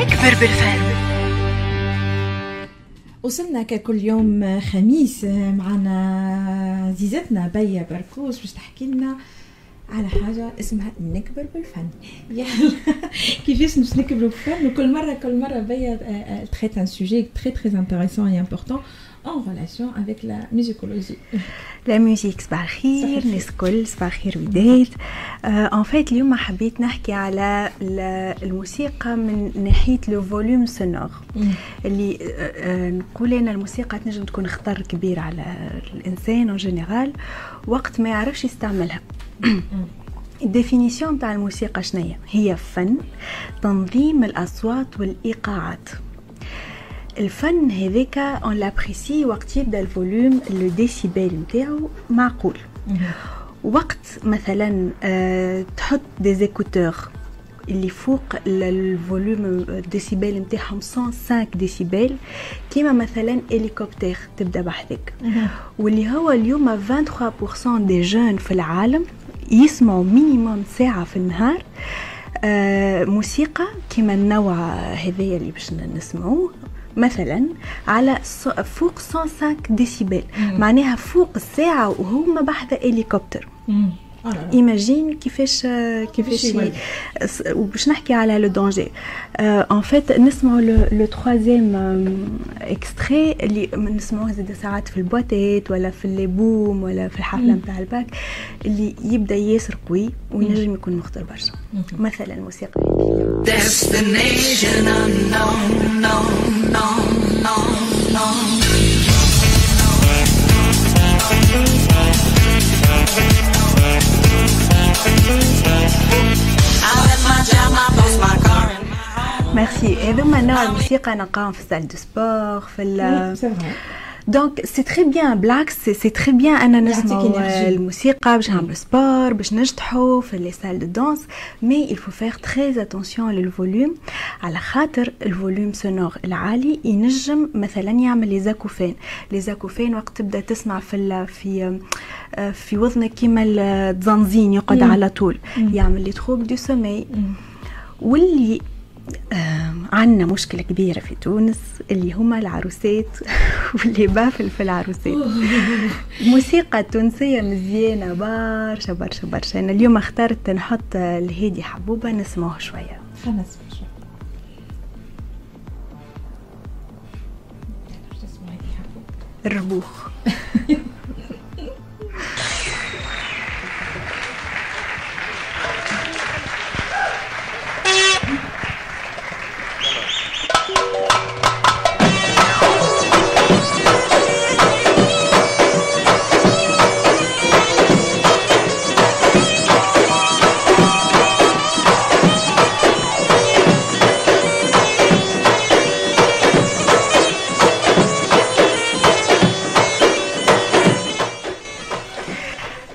نكبر 0.00 0.34
بالفن. 0.40 0.80
وصلنا 3.22 3.62
ككل 3.62 4.04
يوم 4.04 4.60
خميس 4.60 5.24
معنا 5.24 6.94
زيزتنا 6.98 7.48
بيا 7.54 7.86
بركوس 7.90 8.40
باش 8.40 8.52
تحكي 8.52 8.86
لنا 8.86 9.16
على 9.92 10.08
حاجة 10.08 10.52
اسمها 10.60 10.92
نكبر 11.00 11.46
بالفن. 11.54 11.88
يلا. 12.30 12.70
كيفاش 13.46 13.78
باش 13.78 13.96
نكبروا 13.96 14.20
بالفن؟ 14.28 14.66
وكل 14.66 14.92
مرة 14.92 15.14
كل 15.14 15.40
مرة 15.40 15.58
بيا 15.58 15.96
traite 16.52 16.78
un 16.78 16.86
sujet 16.86 17.22
très 17.22 17.50
très 17.52 17.78
intéressant 17.78 18.28
et 18.28 18.40
important 18.40 18.80
en 19.24 19.40
relation 19.40 19.92
avec 19.96 20.22
la 20.22 20.38
musicologie. 20.52 21.18
La 21.86 21.98
musique 21.98 22.40
صباح 22.40 22.62
الخير 22.62 23.22
الناس 23.22 23.48
الكل 23.48 23.86
صباح 23.86 24.14
الخير 24.14 24.38
وداد 24.38 24.88
en 25.44 25.82
fait 25.82 26.12
اليوم 26.12 26.34
حبيت 26.34 26.80
نحكي 26.80 27.12
على 27.12 27.70
الموسيقى 28.42 29.16
من 29.16 29.52
ناحية 29.64 30.00
le 30.08 30.22
volume 30.22 30.66
sonore 30.66 31.10
اللي 31.84 32.18
نقول 32.98 33.34
أنا 33.34 33.50
الموسيقى 33.50 33.98
تنجم 33.98 34.24
تكون 34.24 34.46
خطر 34.46 34.82
كبير 34.82 35.18
على 35.18 35.44
الإنسان 35.94 36.48
en 36.48 36.56
général 36.56 37.12
وقت 37.66 38.00
ما 38.00 38.08
يعرفش 38.08 38.44
يستعملها. 38.44 39.00
ال 40.42 40.49
définition 40.49 41.18
تاع 41.18 41.32
الموسيقى 41.32 41.82
شنية؟ 41.82 42.18
هي 42.30 42.56
فن 42.56 42.96
تنظيم 43.62 44.24
الأصوات 44.24 45.00
والإيقاعات. 45.00 45.88
الفن 47.18 47.70
هذاك 47.70 48.18
on 48.18 48.54
l'apprécie 48.56 49.24
وقت 49.24 49.56
يبدأ 49.56 49.80
ال 49.80 49.89
volume 49.89 50.40
le 50.50 50.68
décibel 50.68 51.30
نتاعو 51.48 51.88
معقول. 52.10 52.56
وقت 53.64 54.18
مثلا 54.24 54.90
أه 55.02 55.64
تحط 55.76 56.00
des 56.20 56.34
écouteurs 56.34 56.94
اللي 57.68 57.88
فوق 57.88 58.22
ال 58.46 58.60
volume 58.60 59.44
ال 59.68 59.77
décibel 59.77 60.38
نتاعهم 60.38 60.80
105 60.96 61.46
ديسيبل 61.54 62.16
كيما 62.70 62.92
مثلا 62.92 63.40
هليكوبتر 63.50 64.16
تبدأ 64.36 64.60
بحذك 64.60 65.14
واللي 65.78 66.10
هو 66.10 66.30
اليوم 66.30 66.78
23% 66.88 67.68
des 67.78 68.00
jeunes 68.00 68.36
في 68.36 68.50
العالم 68.50 69.04
يسمعوا 69.52 70.04
minimum 70.04 70.64
ساعة 70.78 71.04
في 71.04 71.16
النهار 71.16 71.62
آه 72.44 73.04
موسيقى 73.04 73.64
كيما 73.90 74.14
النوع 74.14 74.54
هذايا 74.74 75.36
اللي 75.36 75.50
باش 75.50 75.72
نسمعوه. 75.96 76.50
مثلا 76.96 77.46
على 77.88 78.18
فوق 78.64 78.94
105 79.14 79.56
décibel 79.70 80.22
معناها 80.38 80.96
فوق 80.96 81.28
الساعة 81.36 81.88
وهما 82.00 82.40
بحذا 82.40 82.76
هليكوبتر 82.84 83.48
imagine 84.52 85.18
كيفاش 85.18 85.66
كيفاش 86.12 86.46
وباش 87.52 87.88
نحكي 87.88 88.14
على 88.14 88.38
le 88.38 88.48
danger 88.48 88.88
en 89.40 89.80
fait 89.80 90.12
نسمعوا 90.12 90.60
le 90.92 91.06
troisième 91.06 91.74
extrait 92.60 93.32
اللي 93.32 93.68
نسمعوه 93.76 94.32
زاد 94.32 94.56
ساعات 94.62 94.88
في 94.88 94.96
البواتات 94.96 95.70
ولا 95.70 95.90
في 95.90 96.04
الليبوم 96.04 96.82
ولا 96.82 97.08
في 97.08 97.18
الحفله 97.18 97.52
نتاع 97.52 97.78
الباك 97.78 98.06
اللي 98.66 98.94
يبدا 99.04 99.34
ياسر 99.34 99.76
قوي 99.88 100.10
وينجم 100.32 100.74
يكون 100.74 100.96
مخطر 100.96 101.24
برشا 101.24 101.52
مثلا 101.98 102.34
الموسيقى 102.34 102.80
Destination 103.46 104.86
unknown, 105.00 105.62
known, 106.04 106.32
known, 106.74 107.02
known, 107.44 107.76
known. 108.14 108.50
merci 119.54 120.10
هذوما 120.10 120.40
نوع 120.40 120.62
الموسيقى 120.62 121.14
نلقاهم 121.14 121.52
في 121.52 121.60
ال 121.60 121.64
salles 121.64 121.88
de 121.88 121.96
sport 121.96 122.60
في 122.60 122.82
donc 124.30 124.66
c'est 124.66 124.82
très 124.82 125.04
bien 125.04 125.40
بالعكس 125.40 125.90
c'est 125.90 126.10
très 126.10 126.32
bien 126.32 126.54
أنا 126.56 126.80
نسمع 126.80 127.22
الموسيقى 127.68 128.36
باش 128.36 128.50
نعمل 128.50 128.76
sport 128.76 129.32
باش 129.32 129.52
نشطحوا 129.52 130.20
في 130.20 130.38
les 130.38 130.52
salles 130.52 130.78
de 130.78 130.86
danse 130.86 131.26
mais 131.62 131.88
il 131.88 131.96
faut 131.96 132.12
faire 132.22 132.38
très 132.40 132.78
attention 132.78 133.20
لل 133.20 133.38
volume 133.38 133.94
على 134.42 134.58
خاطر 134.58 135.12
ال 135.22 135.29
volume 135.29 135.72
sonore 135.72 136.16
العالي 136.24 136.80
ينجم 136.84 137.48
مثلا 137.54 137.90
يعمل 137.90 138.28
les 138.28 138.40
acouphènes 138.40 138.94
les 139.32 139.40
acouphènes 139.40 139.94
وقت 139.94 140.16
تبدا 140.18 140.40
تسمع 140.40 140.80
في 140.80 141.26
في 141.26 141.78
في 142.52 142.78
وذنك 142.78 143.14
كيما 143.14 143.44
الزنزين 143.46 144.52
يقعد 144.52 144.82
على 144.82 145.08
طول 145.08 145.38
يعمل 145.72 146.04
لي 146.04 146.12
troubles 146.12 146.46
de 146.46 146.56
sommeil 146.56 147.06
واللي 148.00 148.60
عندنا 149.92 150.26
مشكلة 150.26 150.62
كبيرة 150.62 151.00
في 151.00 151.14
تونس 151.14 151.58
اللي 151.90 152.12
هما 152.12 152.38
العروسات 152.38 153.06
و 153.74 153.82
les 153.82 154.06
baffles 154.06 154.50
في 154.50 154.62
العروسات. 154.62 155.28
موسيقى 156.30 156.82
تونسية 156.82 157.40
مزيانة 157.40 158.12
برشا 158.14 158.92
برشا 158.92 159.26
برشا. 159.26 159.60
أنا 159.60 159.72
اليوم 159.72 159.96
اخترت 159.96 160.50
نحط 160.50 160.96
الهادي 160.96 161.62
حبوبة 161.62 162.10
نسمعه 162.10 162.58
شوية. 162.58 163.00
خلنا 163.24 163.42
نسمع 163.42 163.78
شوية 163.78 163.90
الربوخ. 169.46 170.08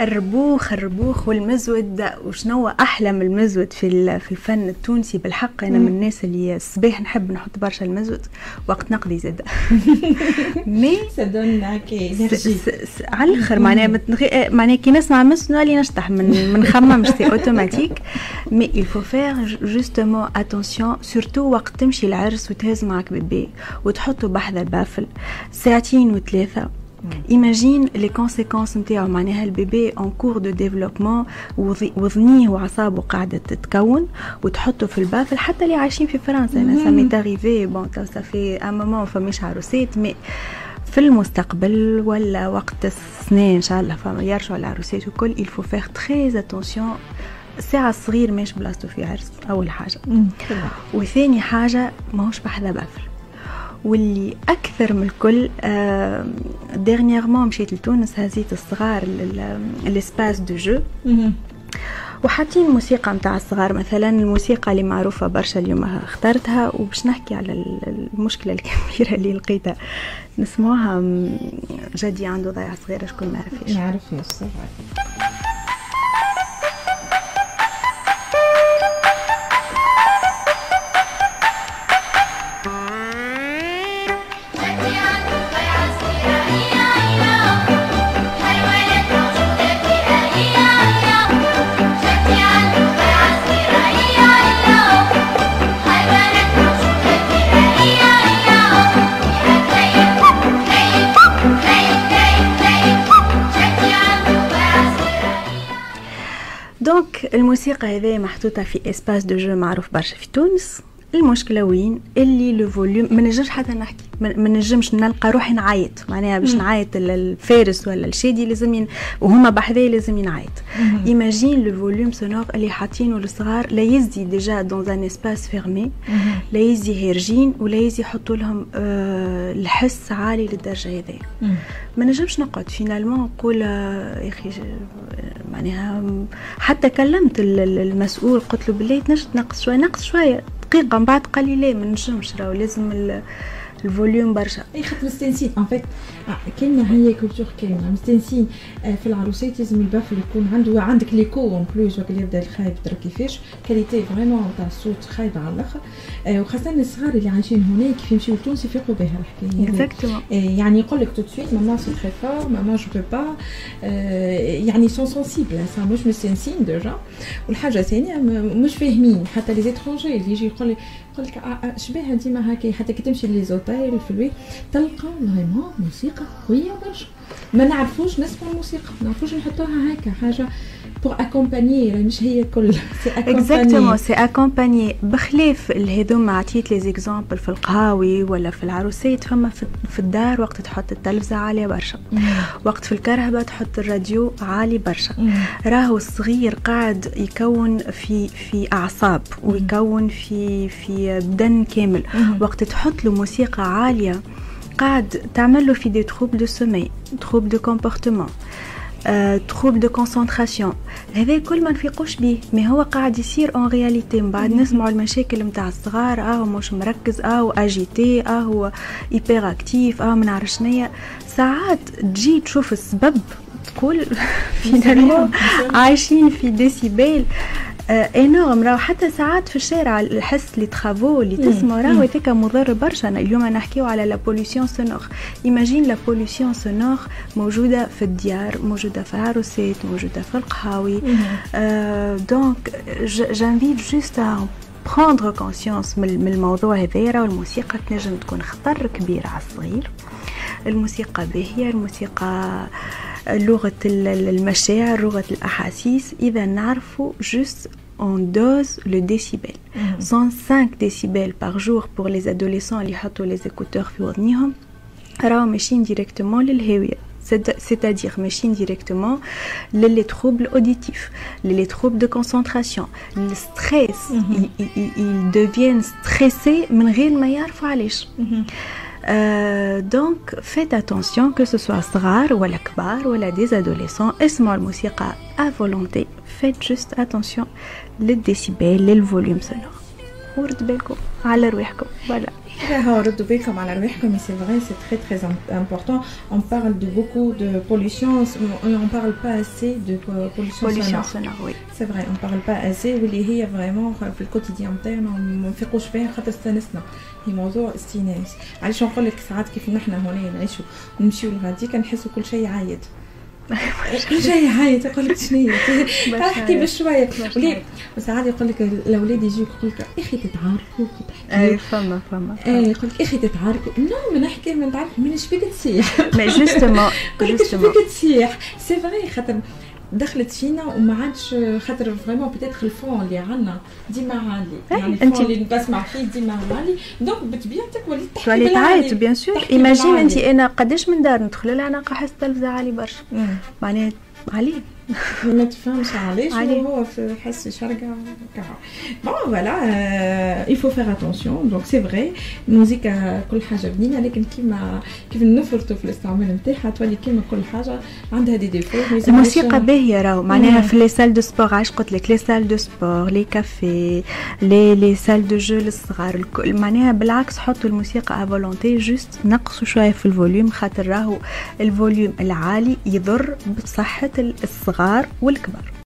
الربوخ 0.01 0.73
الربوخ 0.73 1.27
والمزود. 1.27 2.09
وشنو 2.25 2.67
أحلى 2.67 3.11
من 3.11 3.21
المزود 3.21 3.73
في 3.73 4.19
في 4.19 4.31
الفن 4.31 4.69
التونسي؟ 4.69 5.17
بالحق 5.17 5.63
أنا 5.63 5.77
من 5.77 5.87
الناس 5.87 6.23
اللي 6.23 6.55
الصباح 6.55 7.01
نحب 7.01 7.31
نحط 7.31 7.59
برشا 7.61 7.85
المزود 7.85 8.21
وقت 8.67 8.91
نقضي 8.91 9.19
زاد. 9.19 9.41
mais 10.81 10.97
ça 11.17 11.25
donne 11.25 11.45
على 13.13 13.33
الأخر 13.33 13.59
معناها 13.59 13.99
معناها 14.49 14.75
كي 14.75 14.91
نسمع 14.91 15.23
مس 15.23 15.51
نولي 15.51 15.75
نشطح 15.75 16.09
من 16.09 16.53
من 16.53 17.05
c'est 17.05 17.31
automatique 17.31 18.01
mais 18.51 18.71
il 18.75 18.85
faut 18.85 19.05
faire 19.13 19.65
justement 19.65 20.39
attention 20.39 21.13
surtout 21.13 21.37
وقت 21.37 21.75
تمشي 21.79 22.07
العرس 22.07 22.51
وتهز 22.51 22.85
معك 22.85 23.13
bébé 23.13 23.49
وتحطه 23.85 24.27
بحذا 24.27 24.61
ال 24.61 24.68
baffle 24.68 25.07
ساعتين 25.51 26.11
وثلاثة. 26.11 26.69
imagine 27.31 27.85
les 27.95 28.09
conséquences 28.09 28.77
نتاعو. 28.77 29.07
معناها 29.07 29.43
ال 29.43 29.52
bébé 29.52 29.89
en 29.89 30.13
cours 30.17 30.37
de 30.37 30.49
développement 30.49 31.25
وذنيه 31.95 32.49
وعصابه 32.49 33.01
قاعدة 33.01 33.37
تتكون 33.37 34.07
وتحطه 34.43 34.87
في 34.87 34.97
ال 34.97 35.03
baffle 35.03 35.37
حتى 35.37 35.63
اللي 35.65 35.75
عايشين 35.75 36.07
في 36.07 36.17
فرنسا. 36.17 36.61
أنا 36.61 36.83
ça 36.83 37.03
m'est 37.03 37.31
arrivé 37.31 37.65
bon 37.65 37.91
tout 37.91 38.05
ça 38.05 38.22
fait 38.22 38.55
un 38.55 38.77
moment 38.77 39.05
فماش 39.05 39.43
عروسات 39.43 39.97
mais 39.97 40.15
في 40.85 40.97
المستقبل 41.01 42.03
ولا 42.05 42.47
وقت 42.47 42.85
السنة 42.85 43.55
إن 43.55 43.61
شاء 43.61 43.81
الله 43.81 43.95
فما 43.95 44.23
يرجعوا 44.23 44.57
العروسات 44.57 45.07
وكل 45.07 45.35
faut 45.45 45.63
faire 45.75 45.87
très 45.99 46.35
attention. 46.35 46.81
ساعة 47.59 47.91
صغير 47.91 48.31
مش 48.31 48.53
بلاصتو 48.53 48.87
في 48.87 49.03
عرس 49.03 49.31
أول 49.49 49.69
حاجة. 49.69 49.99
وثاني 50.93 51.41
حاجة 51.41 51.91
ماهوش 52.13 52.39
بحذا 52.39 52.71
baffle. 52.71 53.01
واللي 53.85 54.37
أكثر 54.49 54.93
من 54.93 55.03
الكل 55.03 55.49
آه 55.61 56.25
dernièrement 56.75 57.47
مشيت 57.47 57.73
لتونس 57.73 58.19
هزيت 58.19 58.53
الصغار 58.53 59.03
ل 59.85 59.93
espace 59.93 60.39
de 60.39 60.55
jeux 60.55 60.79
وحاطين 62.23 62.69
موسيقى 62.69 63.13
متاع 63.13 63.35
الصغار 63.35 63.73
مثلا 63.73 64.09
الموسيقى 64.09 64.71
اللي 64.71 64.83
معروفة 64.83 65.27
برشا 65.27 65.59
اليوم 65.59 65.83
اخترتها 65.83 66.71
وباش 66.75 67.05
نحكي 67.05 67.35
على 67.35 67.51
المشكلة 67.87 68.53
الكبيرة 68.57 69.15
اللي 69.15 69.33
لقيتها. 69.33 69.75
نسموها 70.37 70.99
جدي 71.95 72.25
عنده 72.25 72.51
ضيعة 72.51 72.77
صغيرة 72.87 73.05
شكون 73.05 73.27
ما 73.27 73.39
عرفش. 73.39 73.71
ما 73.75 73.85
donc 106.85 107.29
الموسيقى 107.33 107.97
هذه 107.97 108.17
محطوطة 108.17 108.63
في 108.63 108.89
espace 108.89 109.23
de 109.23 109.37
jeux 109.37 109.55
معروف 109.55 109.93
برشا 109.93 110.15
في 110.15 110.27
تونس. 110.33 110.81
المشكلة 111.15 111.63
وين؟ 111.63 111.99
اللي 112.17 112.53
le 112.53 112.69
volume 112.69 113.07
ما 113.11 113.21
نجمش 113.21 113.49
حتى 113.49 113.71
نحكي. 113.71 114.03
ما 114.21 114.49
نجمش 114.49 114.93
نلقى 114.93 115.31
روحي 115.31 115.53
نعيط. 115.53 116.05
معناها 116.09 116.39
باش 116.39 116.55
نعيط 116.55 116.87
الفارس 116.95 117.87
ولا 117.87 118.07
الشادي 118.07 118.45
لازم 118.45 118.73
ين... 118.73 118.87
وهما 119.21 119.49
بحذايا 119.49 119.89
لازم 119.89 120.17
ينعيط. 120.17 120.49
imagine 121.07 121.63
le 121.63 121.79
volume 121.79 122.11
sonore 122.11 122.45
اللي 122.55 122.69
حاطينه 122.69 123.19
للصغار 123.19 123.67
لا 123.71 123.81
يزي 123.81 124.23
déjà 124.23 124.61
dans 124.61 124.89
un 124.89 125.03
espace 125.03 125.47
fermé 125.47 125.91
لا 126.51 126.59
يزي 126.59 127.09
هارجين 127.09 127.53
ولا 127.59 127.75
يزي 127.75 128.01
يحطوا 128.01 128.35
لهم 128.35 128.65
آه 128.75 129.51
الحس 129.51 130.11
عالي 130.11 130.47
للدرجة 130.47 130.89
هذه. 130.89 131.19
ما 131.97 132.05
نجمش 132.05 132.39
نقعد. 132.39 132.69
finalement 132.69 133.19
نقول 133.19 133.61
آه، 133.63 134.23
يا 134.23 134.29
أخي 134.29 134.49
معناها 135.51 136.03
حتى 136.59 136.89
كلمت 136.89 137.39
المسؤول 137.39 138.39
قلت 138.39 138.69
له 138.69 138.75
بالله 138.75 138.99
تنجم 138.99 139.25
تنقص 139.33 139.61
شوية. 139.61 139.77
نقص 139.77 140.03
شوية. 140.03 140.43
دقيقة 140.81 140.97
من 140.97 141.05
بعد 141.05 141.21
قال 141.27 141.45
لي 141.45 141.55
لا 141.55 141.79
ما 141.79 141.85
نجمش 141.85 142.35
راهو 142.35 142.51
لازم 142.51 143.11
ال 143.85 143.92
volume 143.92 144.33
برشا 144.33 144.63
أي 144.75 144.83
خاطر 144.83 145.05
مستانسين 145.05 145.51
en 145.57 145.65
fait 145.65 145.81
كاين 146.59 146.79
هي 146.79 147.13
culture 147.13 147.45
كاينة. 147.61 147.91
مستانسين 147.91 148.47
في 148.83 149.05
العروسات 149.05 149.59
لازم 149.59 149.81
ال 149.81 149.86
baffle 149.86 150.15
يكون 150.29 150.49
عنده 150.53 150.81
عندك 150.81 151.13
l'écho 151.13 151.41
en 151.41 151.65
plus 151.75 151.99
وقت 151.99 152.09
يبدأ 152.09 152.39
الخايب 152.39 152.73
ترى 152.83 152.95
كيفاش. 153.03 153.39
qualité 153.69 154.03
vraiment 154.03 154.49
تاع 154.57 154.67
الصوت 154.67 155.05
خايبه 155.05 155.39
على 155.39 155.55
الآخر. 155.55 155.79
وخاصة 156.27 156.71
الصغار 156.71 157.13
اللي 157.13 157.29
عايشين 157.29 157.63
هنا 157.63 157.91
كيف 157.91 158.11
يمشيو 158.11 158.35
لتونس 158.35 158.65
يفيقوا 158.65 158.95
بها 158.95 159.19
الحكاية 159.19 159.69
exactement 159.69 160.21
يعني 160.31 160.79
يقول 160.79 160.99
لك 160.99 161.09
tout 161.15 161.20
de 161.20 161.23
suite 161.35 161.53
maman 161.53 161.77
c'est 161.77 161.91
très 162.01 162.11
fort 162.21 162.49
maman 162.49 162.75
je 162.75 162.85
peux 162.95 163.01
pas 163.11 163.35
يعني 164.67 164.87
sont 164.87 165.05
sensibles 165.05 165.59
ça 165.75 165.85
مش 165.85 166.07
مستانسين 166.07 166.53
déjà 166.65 166.95
والحاجة 167.47 167.79
الثانية 167.79 168.15
مش 168.55 168.75
فاهمين. 168.75 169.27
حتى 169.27 169.53
les 169.53 169.61
étrangers 169.61 170.17
اللي 170.17 170.31
يجي 170.31 170.45
يقول 170.45 170.67
لي 170.67 170.77
يقول 171.13 171.27
لك 171.27 171.41
شبيها 171.77 172.15
ديما 172.15 172.53
هكا 172.53 172.71
حتى 172.71 172.93
كي 172.93 173.03
تمشي 173.03 173.27
les 173.75 173.83
hôtels 173.83 173.99
في 173.99 174.11
البيت 174.11 174.31
تلقى 174.71 175.07
vraiment 175.19 175.71
موسيقى 175.79 176.25
قوية 176.47 176.71
برشا. 176.85 177.05
ما 177.53 177.65
نعرفوش 177.65 178.19
نسمع 178.19 178.51
الموسيقى 178.51 178.83
ما 179.01 179.07
نعرفوش 179.07 179.33
نحطوها 179.33 179.93
هكا 179.93 180.11
حاجة. 180.11 180.47
pour 181.05 181.15
accompagner 181.19 181.91
مش 181.91 182.23
هي 182.23 182.43
كل 182.43 182.73
c'est 182.73 183.09
exactement 183.17 183.97
c'est 183.97 184.13
accompagner 184.13 184.95
بخلاف 185.03 185.71
الهذوما 185.71 186.37
عطيت 186.37 186.71
les 186.71 186.79
exemples 186.79 187.37
في 187.37 187.49
القهاوي 187.49 188.23
ولا 188.23 188.49
في 188.49 188.63
العروسات 188.63 189.23
فما 189.23 189.49
في 189.89 189.99
الدار 189.99 190.41
وقت 190.41 190.61
تحط 190.61 190.91
التلفزة 190.91 191.35
عالية 191.35 191.67
برشا. 191.67 191.99
وقت 192.65 192.85
في 192.85 192.91
الكرهبه 192.91 193.41
تحط 193.41 193.79
الراديو 193.79 194.31
عالي 194.41 194.77
برشا. 194.77 195.15
راهو 195.65 195.97
الصغير 195.97 196.55
قاعد 196.55 197.13
يكون 197.17 197.77
في 197.77 198.27
في 198.27 198.67
أعصاب 198.73 199.21
ويكون 199.43 200.07
في 200.07 200.69
في 200.69 201.19
بدن 201.19 201.63
كامل. 201.63 202.03
وقت 202.39 202.63
تحط 202.63 203.05
له 203.05 203.11
موسيقى 203.11 203.83
عالية 203.83 204.21
قاعد 204.77 205.21
تعمل 205.33 205.67
له 205.67 205.73
في 205.73 205.89
des 205.89 206.03
troubles 206.03 206.35
de 206.37 206.45
sommeil 206.45 206.91
troubles 207.21 207.49
de 207.49 207.59
comportement 207.59 208.27
troubles 209.47 209.79
de 209.79 209.89
concentration 209.89 210.73
هذا 211.15 211.37
كل 211.37 211.63
ما 211.63 211.71
نفيقوش 211.71 212.15
بيه 212.15 212.37
ما 212.53 212.67
هو 212.67 212.81
قاعد 212.81 213.19
يصير 213.19 213.55
en 213.55 213.67
réalité 213.67 214.21
من 214.21 214.31
بعد 214.31 214.51
نسمعوا 214.53 214.89
المشاكل 214.89 215.43
نتاع 215.43 215.67
الصغار 215.67 216.21
آه 216.21 216.45
مش 216.45 216.73
مركز 216.73 217.21
آه 217.21 217.53
agité 217.57 218.21
آه 218.21 218.39
هو 218.39 218.71
hyperactif 219.11 220.01
آه 220.01 220.15
ما 220.15 220.25
نعرف 220.25 220.49
شنيا. 220.49 220.91
ساعات 221.37 221.79
تجي 221.89 222.39
تشوف 222.41 222.73
السبب 222.73 223.21
تقول 223.65 224.05
finalement 224.63 225.31
عايشين 225.73 226.29
في 226.29 226.49
décibels 226.49 227.25
énormes 227.89 228.63
راهو 228.63 228.77
حتى 228.77 229.11
ساعات 229.11 229.49
في 229.49 229.55
الشارع 229.55 229.99
الحس 229.99 230.59
les 230.59 230.65
travaux 230.65 231.21
اللي 231.21 231.37
تسمع 231.37 231.81
راهو 231.81 232.01
هذاك 232.01 232.29
مضر 232.29 232.73
برشا. 232.73 233.09
اليوم 233.09 233.45
نحكيو 233.45 233.85
على 233.85 234.05
la 234.05 234.15
pollution 234.15 234.67
sonore 234.67 235.07
imagine 235.45 235.83
la 235.83 235.97
pollution 236.07 236.53
sonore 236.53 236.97
موجودة 237.35 237.87
في 237.99 238.05
الديار 238.05 238.57
موجودة 238.63 239.03
في 239.03 239.13
العروسات 239.13 239.75
موجودة 239.91 240.21
في 240.21 240.35
القهاوي. 240.35 241.01
donc 242.29 242.83
j'invite 243.31 243.91
juste 243.91 244.21
prendre 244.97 245.31
conscience 245.31 245.97
من 245.97 246.27
الموضوع 246.27 246.75
هذا 246.75 247.21
والموسيقى 247.21 247.79
تنجم 247.89 248.15
تكون 248.15 248.41
خطر 248.41 248.87
كبير 248.87 249.27
على 249.27 249.41
الصغير. 249.49 249.89
الموسيقى 250.67 251.25
باهية 251.33 251.69
الموسيقى 251.69 252.65
لغة 253.28 253.72
المشاعر 253.84 255.00
لغة 255.00 255.24
الأحاسيس 255.30 256.14
إذا 256.20 256.46
نعرفوا 256.46 257.12
juste 257.20 257.68
on 257.98 258.18
dose 258.38 258.80
le 258.86 259.00
décibel. 259.12 259.56
Mm 259.74 259.80
-hmm. 259.80 260.00
105 260.00 260.78
décibels 260.78 261.34
par 261.34 261.58
jour 261.58 261.88
pour 261.96 262.08
les 262.08 262.28
adolescents 262.28 262.80
اللي 262.80 262.90
يحطوا 262.92 263.26
les 263.26 263.38
écouteurs 263.46 263.88
في 263.96 264.02
ودنيهم 264.02 264.52
راهو 265.24 265.46
ماشيين 265.46 265.82
ديريكتومون 265.82 266.44
للهاوية 266.44 266.94
c'est-à-dire 267.70 268.18
ماشيين 268.18 268.52
ديريكتومون 268.54 269.20
للي 269.74 270.04
troubles 270.04 270.46
auditifs 270.56 271.10
للي 271.44 271.66
troubles 271.66 271.98
de 272.04 272.06
concentration 272.18 272.84
le 273.16 273.34
stress 273.34 274.00
mm 274.10 274.20
-hmm. 274.20 274.48
ils, 274.60 274.68
ils, 274.76 274.90
ils 274.96 275.30
deviennent 275.30 275.82
stressés 275.84 276.72
من 276.72 276.92
غير 276.92 277.10
ما 277.10 277.28
يعرفوا 277.28 277.68
علاش 277.68 278.08
mm 278.18 278.22
-hmm. 278.22 278.52
Euh, 279.08 279.80
donc 279.80 280.34
faites 280.42 280.74
attention 280.74 281.32
que 281.32 281.44
ce 281.44 281.58
soit 281.58 281.80
صغار 281.80 282.32
ولا 282.32 282.56
كبار 282.56 283.06
ولا 283.08 283.30
des 283.30 283.48
adolescents 283.52 284.22
اسمعوا 284.22 284.54
الموسيقى 284.56 285.12
à 285.38 285.62
volonté 285.62 286.06
faites 286.40 286.62
juste 286.62 286.98
attention 287.00 287.44
للديسيبل 288.00 288.86
للفوليوم 288.86 289.40
سونور 289.40 289.72
ورد 290.36 290.66
بالكم 290.66 290.94
على 291.24 291.48
رواحكم 291.48 291.83
فوالا 292.08 292.30
ردوا 293.00 293.26
بالكم 293.26 293.58
على 293.58 293.78
رواحكم 293.78 294.18
c'est 294.18 294.38
vrai 294.42 294.60
c'est 294.68 294.78
très 294.86 294.98
très 295.06 295.20
important 295.62 296.00
on 296.30 296.40
parle 296.40 296.78
de 296.78 296.86
beaucoup 296.86 297.32
de 297.42 297.48
pollution 297.68 298.24
on 298.64 298.88
parle 298.88 299.14
pas 299.22 299.34
assez 299.42 299.72
de 299.88 299.96
pollution, 300.36 300.66
pollution 300.66 301.02
sonore 301.02 301.38
oui 301.46 301.54
c'est 301.76 301.88
vrai 301.92 302.02
on 302.12 302.16
parle 302.26 302.40
pas 302.48 302.58
assez 302.70 302.94
واللي 303.02 303.28
هي 303.28 303.46
vraiment 303.46 304.04
في 304.18 304.20
الكوتيديان 304.20 304.74
نتاعنا 304.74 305.00
ما 305.00 305.48
نفيقوش 305.48 305.86
فيها 305.86 306.12
خاطر 306.12 306.28
استانسنا 306.28 306.82
هي 307.26 307.32
موضوع 307.32 307.74
استئناس 307.74 308.34
علاش 308.62 308.82
نقول 308.82 309.04
لك 309.04 309.18
ساعات 309.28 309.48
كيف 309.48 309.68
نحن 309.68 309.92
هنا 309.92 310.30
نعيشوا 310.30 310.64
ونمشيو 311.00 311.30
لغادي 311.30 311.66
كنحسوا 311.66 312.10
كل 312.14 312.24
شيء 312.24 312.46
عايد 312.46 312.78
كل 314.09 314.23
شيء 314.23 314.47
عايد 314.59 314.85
يقول 314.85 315.05
لك 315.05 315.17
شنو 315.17 315.49
احكي 316.19 316.55
بشوية. 316.55 317.09
وليه 317.35 317.63
وساعات 317.97 318.25
يقول 318.25 318.47
لك 318.47 318.61
الاولاد 318.61 319.23
يجيوك 319.23 319.49
يقول 319.57 319.71
لك 319.71 319.87
أخي 319.99 320.17
تتعاركوا 320.17 320.85
اي 321.31 321.57
فما 321.57 321.99
فما. 322.11 322.35
اي 322.47 322.51
يقول 322.51 322.89
لك 322.89 323.01
أخي 323.01 323.17
تتعاركوا. 323.17 323.71
نو 323.77 324.13
ما 324.13 324.19
نحكي 324.19 324.53
ما 324.53 324.65
نتعارك 324.65 324.89
من 324.97 325.11
إيش 325.11 325.27
بيك 325.27 325.43
تسيح 325.43 325.99
مي 326.13 326.27
جوستومون 326.27 326.89
justement 327.21 327.71
بيك 327.71 327.87
تسيح 327.87 328.37
c'est 328.67 328.75
vrai 328.79 329.09
خاطر 329.09 329.39
دخلت 329.93 330.31
فينا 330.31 330.63
وما 330.65 331.03
عادش 331.03 331.35
خاطر 331.67 331.95
vraiment 331.95 332.29
peut-être 332.29 332.55
ال 332.63 332.71
fond 332.71 333.01
اللي 333.01 333.17
عندنا 333.17 333.57
ديما 333.89 334.13
عالي 334.13 334.81
يعني 334.81 334.93
ال 334.93 335.00
fond 335.00 335.25
اللي 335.25 335.43
بسمع 335.51 335.83
فيه 335.83 336.03
ديما 336.03 336.39
عالي 336.55 336.75
donc 337.01 337.23
بطبيعتك 337.23 337.83
وليت 337.87 338.09
تحكي 338.15 338.25
تولي 338.25 338.49
تعيط 338.49 338.93
bien 338.93 339.15
sûr 339.15 339.43
imagine 339.51 339.97
انت 339.97 340.17
أنا 340.17 340.47
قداش 340.47 340.89
من 340.89 341.01
دار 341.01 341.23
ندخل 341.23 341.57
لها 341.57 341.67
أنا 341.67 341.83
حاسة 341.87 342.11
التلفزه 342.13 342.47
عالي 342.47 342.71
برشا. 342.71 343.03
معناها 343.61 343.91
عليه 344.33 344.53
ما 345.23 345.43
تفهمش 345.43 345.95
علاش 345.95 346.33
هو 346.33 346.83
في 346.83 347.15
حس 347.23 347.47
شرقة 347.47 347.87
bon 349.05 349.13
voilà 349.25 350.45
il 350.47 350.57
faut 350.57 350.69
faire 350.69 350.89
attention. 350.89 351.53
Donc 351.53 351.63
c'est 351.71 351.79
vrai. 351.89 352.19
الموسيقى 352.49 353.21
كل 353.31 353.41
حاجة 353.41 353.67
بنينة. 353.67 353.99
لكن 353.99 354.23
كيما 354.23 354.79
كيف 355.11 355.21
نفرطوا 355.21 355.75
في 355.75 355.85
الاستعمال 355.85 356.35
نتاعها 356.35 356.69
تولي 356.69 356.95
كيما 356.95 357.21
كل 357.31 357.43
حاجة 357.53 357.79
عندها 358.13 358.35
دي 358.35 358.47
ديفو 358.47 358.77
الموسيقى 359.07 359.65
باهية 359.65 360.01
راهو 360.01 360.23
معناها 360.23 360.61
في 360.61 360.77
les 360.79 360.87
salles 360.87 361.13
de 361.13 361.21
sport 361.21 361.53
عاش 361.53 361.71
قلت 361.71 361.91
لك؟ 361.91 362.11
les 362.11 362.17
salles 362.17 362.47
de 362.47 362.57
sport 362.57 363.09
les 363.11 363.23
cafés 363.23 364.03
les 364.41 364.75
les 364.75 364.95
salles 364.95 365.27
de 365.27 365.37
jeux 365.37 365.55
للصغار 365.55 366.15
الكل. 366.15 366.53
معناها 366.53 366.91
بالعكس 366.91 367.37
حطوا 367.37 367.69
الموسيقى 367.69 368.23
à 368.23 368.25
volonté 368.25 368.77
juste 368.77 369.09
نقصوا 369.25 369.67
شوية 369.67 369.91
في 369.91 370.05
ال 370.05 370.11
volume 370.11 370.49
خاطر 370.49 370.87
راهو 370.87 371.17
ال 371.61 371.68
volume 371.68 372.13
العالي 372.19 372.77
يضر 372.85 373.35
بصحة 373.63 374.09
الصغار 374.75 375.07
والكبار 375.21 375.71